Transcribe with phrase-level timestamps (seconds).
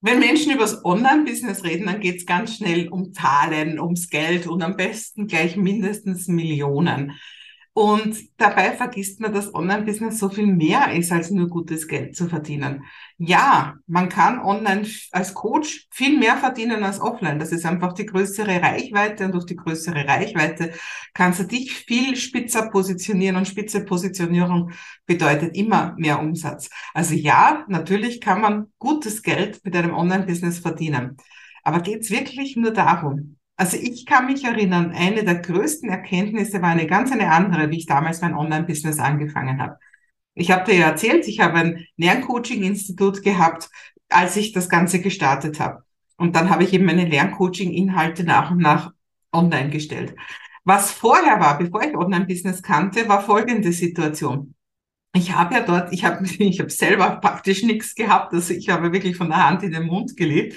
[0.00, 4.46] Wenn Menschen über das Online-Business reden, dann geht es ganz schnell um Zahlen, ums Geld
[4.46, 7.18] und am besten gleich mindestens Millionen.
[7.78, 12.28] Und dabei vergisst man, dass Online-Business so viel mehr ist, als nur gutes Geld zu
[12.28, 12.82] verdienen.
[13.18, 17.38] Ja, man kann online als Coach viel mehr verdienen als offline.
[17.38, 20.72] Das ist einfach die größere Reichweite und durch die größere Reichweite
[21.14, 24.72] kannst du dich viel spitzer positionieren und spitze Positionierung
[25.06, 26.70] bedeutet immer mehr Umsatz.
[26.94, 31.16] Also ja, natürlich kann man gutes Geld mit einem Online-Business verdienen.
[31.62, 33.38] Aber geht es wirklich nur darum?
[33.58, 37.78] Also ich kann mich erinnern, eine der größten Erkenntnisse war eine ganz eine andere, wie
[37.78, 39.78] ich damals mein Online-Business angefangen habe.
[40.34, 43.68] Ich habe dir ja erzählt, ich habe ein Lerncoaching-Institut gehabt,
[44.08, 45.82] als ich das Ganze gestartet habe.
[46.16, 48.92] Und dann habe ich eben meine Lerncoaching-Inhalte nach und nach
[49.32, 50.14] online gestellt.
[50.62, 54.54] Was vorher war, bevor ich Online-Business kannte, war folgende Situation.
[55.16, 58.92] Ich habe ja dort, ich habe ich hab selber praktisch nichts gehabt, also ich habe
[58.92, 60.56] wirklich von der Hand in den Mund gelebt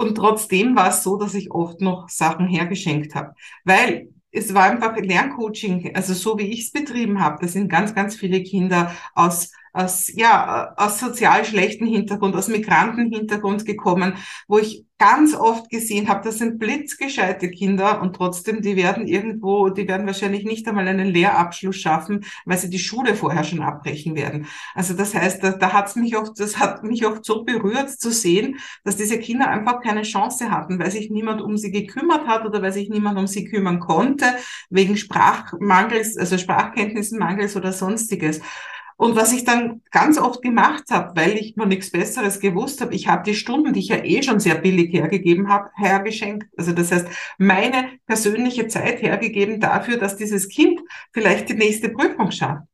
[0.00, 3.34] und trotzdem war es so, dass ich oft noch Sachen hergeschenkt habe.
[3.64, 7.38] Weil es war einfach Lerncoaching, also so wie ich es betrieben habe.
[7.42, 13.64] Da sind ganz, ganz viele Kinder aus aus, ja, aus sozial schlechten Hintergrund, aus Migrantenhintergrund
[13.64, 14.14] gekommen,
[14.48, 19.70] wo ich ganz oft gesehen habe, das sind blitzgescheite Kinder und trotzdem, die werden irgendwo,
[19.70, 24.14] die werden wahrscheinlich nicht einmal einen Lehrabschluss schaffen, weil sie die Schule vorher schon abbrechen
[24.14, 24.46] werden.
[24.74, 28.10] Also das heißt, da, da hat's mich oft, das hat mich oft so berührt zu
[28.10, 32.44] sehen, dass diese Kinder einfach keine Chance hatten, weil sich niemand um sie gekümmert hat
[32.44, 34.26] oder weil sich niemand um sie kümmern konnte,
[34.68, 38.42] wegen Sprachmangels, also Sprachkenntnissenmangels oder sonstiges.
[39.00, 42.94] Und was ich dann ganz oft gemacht habe, weil ich noch nichts Besseres gewusst habe,
[42.94, 46.46] ich habe die Stunden, die ich ja eh schon sehr billig hergegeben habe, hergeschenkt.
[46.58, 50.80] Also das heißt, meine persönliche Zeit hergegeben dafür, dass dieses Kind
[51.14, 52.68] vielleicht die nächste Prüfung schafft.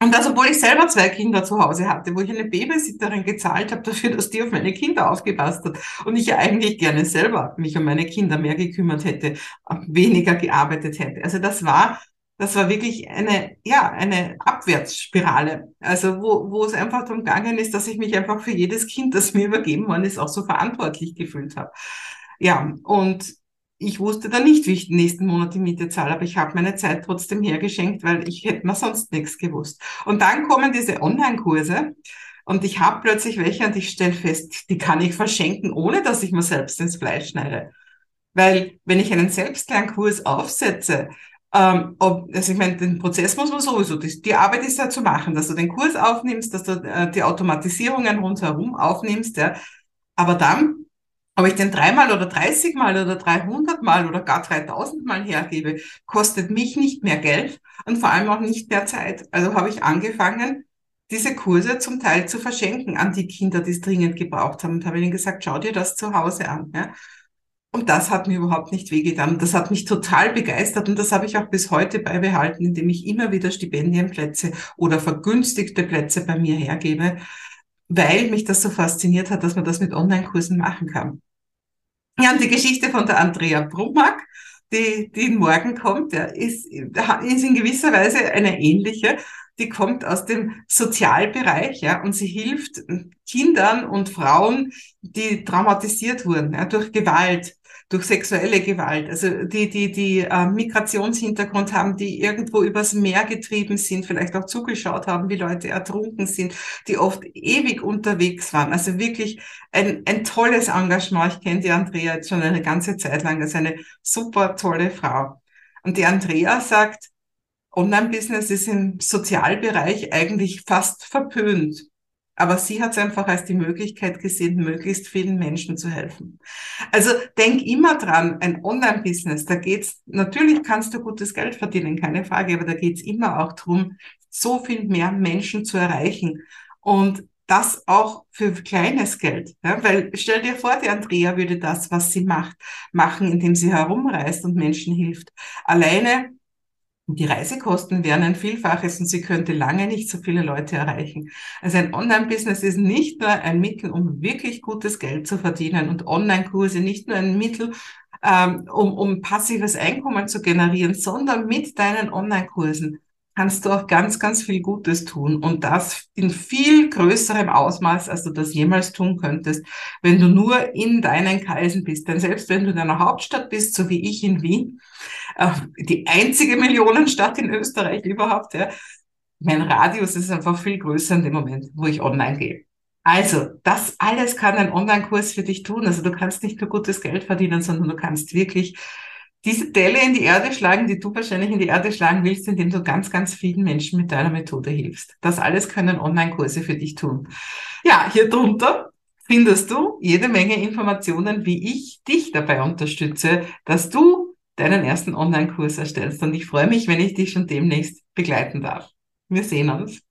[0.00, 3.72] Und das, obwohl ich selber zwei Kinder zu Hause hatte, wo ich eine Babysitterin gezahlt
[3.72, 7.56] habe dafür, dass die auf meine Kinder aufgepasst hat und ich ja eigentlich gerne selber
[7.58, 9.34] mich um meine Kinder mehr gekümmert hätte,
[9.88, 11.24] weniger gearbeitet hätte.
[11.24, 11.98] Also das war
[12.36, 15.72] das war wirklich eine, ja, eine Abwärtsspirale.
[15.80, 19.14] Also wo, wo es einfach darum gegangen ist, dass ich mich einfach für jedes Kind,
[19.14, 21.70] das mir übergeben worden ist, auch so verantwortlich gefühlt habe.
[22.40, 23.34] Ja, und
[23.78, 26.54] ich wusste dann nicht, wie ich den nächsten Monat die Miete zahle, aber ich habe
[26.54, 29.80] meine Zeit trotzdem hergeschenkt, weil ich hätte mir sonst nichts gewusst.
[30.04, 31.94] Und dann kommen diese Online-Kurse
[32.44, 36.22] und ich habe plötzlich welche und ich stelle fest, die kann ich verschenken, ohne dass
[36.22, 37.72] ich mir selbst ins Fleisch schneide.
[38.34, 41.08] Weil wenn ich einen Selbstlernkurs aufsetze,
[41.54, 44.90] ähm, ob, also ich meine, den Prozess muss man sowieso, die, die, Arbeit ist ja
[44.90, 49.54] zu machen, dass du den Kurs aufnimmst, dass du äh, die Automatisierungen rundherum aufnimmst, ja.
[50.16, 50.86] Aber dann,
[51.36, 55.76] ob ich den dreimal oder 30 Mal oder 300 Mal oder gar 3000 Mal hergebe,
[56.06, 59.28] kostet mich nicht mehr Geld und vor allem auch nicht mehr Zeit.
[59.30, 60.64] Also habe ich angefangen,
[61.10, 64.86] diese Kurse zum Teil zu verschenken an die Kinder, die es dringend gebraucht haben und
[64.86, 66.72] habe ihnen gesagt, schau dir das zu Hause an.
[66.74, 66.94] Ja.
[67.74, 69.36] Und das hat mir überhaupt nicht wehgetan.
[69.40, 73.04] Das hat mich total begeistert und das habe ich auch bis heute beibehalten, indem ich
[73.04, 77.16] immer wieder Stipendienplätze oder vergünstigte Plätze bei mir hergebe,
[77.88, 81.20] weil mich das so fasziniert hat, dass man das mit Online-Kursen machen kann.
[82.20, 84.22] Ja, und die Geschichte von der Andrea Brumack,
[84.72, 89.18] die, die morgen kommt, ja, ist, ist in gewisser Weise eine ähnliche
[89.58, 92.82] die kommt aus dem Sozialbereich, ja, und sie hilft
[93.28, 97.56] Kindern und Frauen, die traumatisiert wurden, ja, durch Gewalt,
[97.88, 103.76] durch sexuelle Gewalt, also die, die, die äh, Migrationshintergrund haben, die irgendwo übers Meer getrieben
[103.76, 106.54] sind, vielleicht auch zugeschaut haben, wie Leute ertrunken sind,
[106.88, 108.72] die oft ewig unterwegs waren.
[108.72, 109.40] Also wirklich
[109.70, 111.34] ein, ein tolles Engagement.
[111.34, 113.38] Ich kenne die Andrea jetzt schon eine ganze Zeit lang.
[113.40, 115.40] Das ist eine super tolle Frau.
[115.82, 117.10] Und die Andrea sagt,
[117.72, 121.82] Online-Business ist im Sozialbereich eigentlich fast verpönt.
[122.36, 126.40] Aber sie hat es einfach als die Möglichkeit gesehen, möglichst vielen Menschen zu helfen.
[126.90, 132.24] Also denk immer dran, ein Online-Business, da geht's, natürlich kannst du gutes Geld verdienen, keine
[132.24, 133.96] Frage, aber da geht's immer auch drum,
[134.30, 136.42] so viel mehr Menschen zu erreichen.
[136.80, 139.54] Und das auch für kleines Geld.
[139.62, 139.82] Ja?
[139.82, 142.56] Weil stell dir vor, die Andrea würde das, was sie macht,
[142.92, 145.30] machen, indem sie herumreist und Menschen hilft.
[145.64, 146.30] Alleine
[147.06, 151.30] die Reisekosten wären ein Vielfaches und sie könnte lange nicht so viele Leute erreichen.
[151.60, 156.06] Also ein Online-Business ist nicht nur ein Mittel, um wirklich gutes Geld zu verdienen und
[156.06, 157.72] Online-Kurse nicht nur ein Mittel,
[158.22, 163.00] ähm, um, um passives Einkommen zu generieren, sondern mit deinen Online-Kursen
[163.34, 168.22] kannst du auch ganz, ganz viel Gutes tun und das in viel größerem Ausmaß, als
[168.22, 169.66] du das jemals tun könntest,
[170.02, 172.06] wenn du nur in deinen Kreisen bist.
[172.06, 174.80] Denn selbst wenn du in einer Hauptstadt bist, so wie ich in Wien,
[175.78, 178.70] die einzige Millionenstadt in Österreich überhaupt, ja,
[179.40, 182.64] mein Radius ist einfach viel größer in dem Moment, wo ich online gehe.
[183.02, 185.86] Also, das alles kann ein Online-Kurs für dich tun.
[185.86, 188.78] Also du kannst nicht nur gutes Geld verdienen, sondern du kannst wirklich
[189.44, 192.70] diese Delle in die Erde schlagen, die du wahrscheinlich in die Erde schlagen willst, indem
[192.70, 195.16] du ganz, ganz vielen Menschen mit deiner Methode hilfst.
[195.20, 197.28] Das alles können Online-Kurse für dich tun.
[197.84, 198.90] Ja, hier drunter
[199.26, 204.23] findest du jede Menge Informationen, wie ich dich dabei unterstütze, dass du
[204.56, 206.22] deinen ersten Online-Kurs erstellst.
[206.22, 208.90] Und ich freue mich, wenn ich dich schon demnächst begleiten darf.
[209.28, 210.02] Wir sehen uns.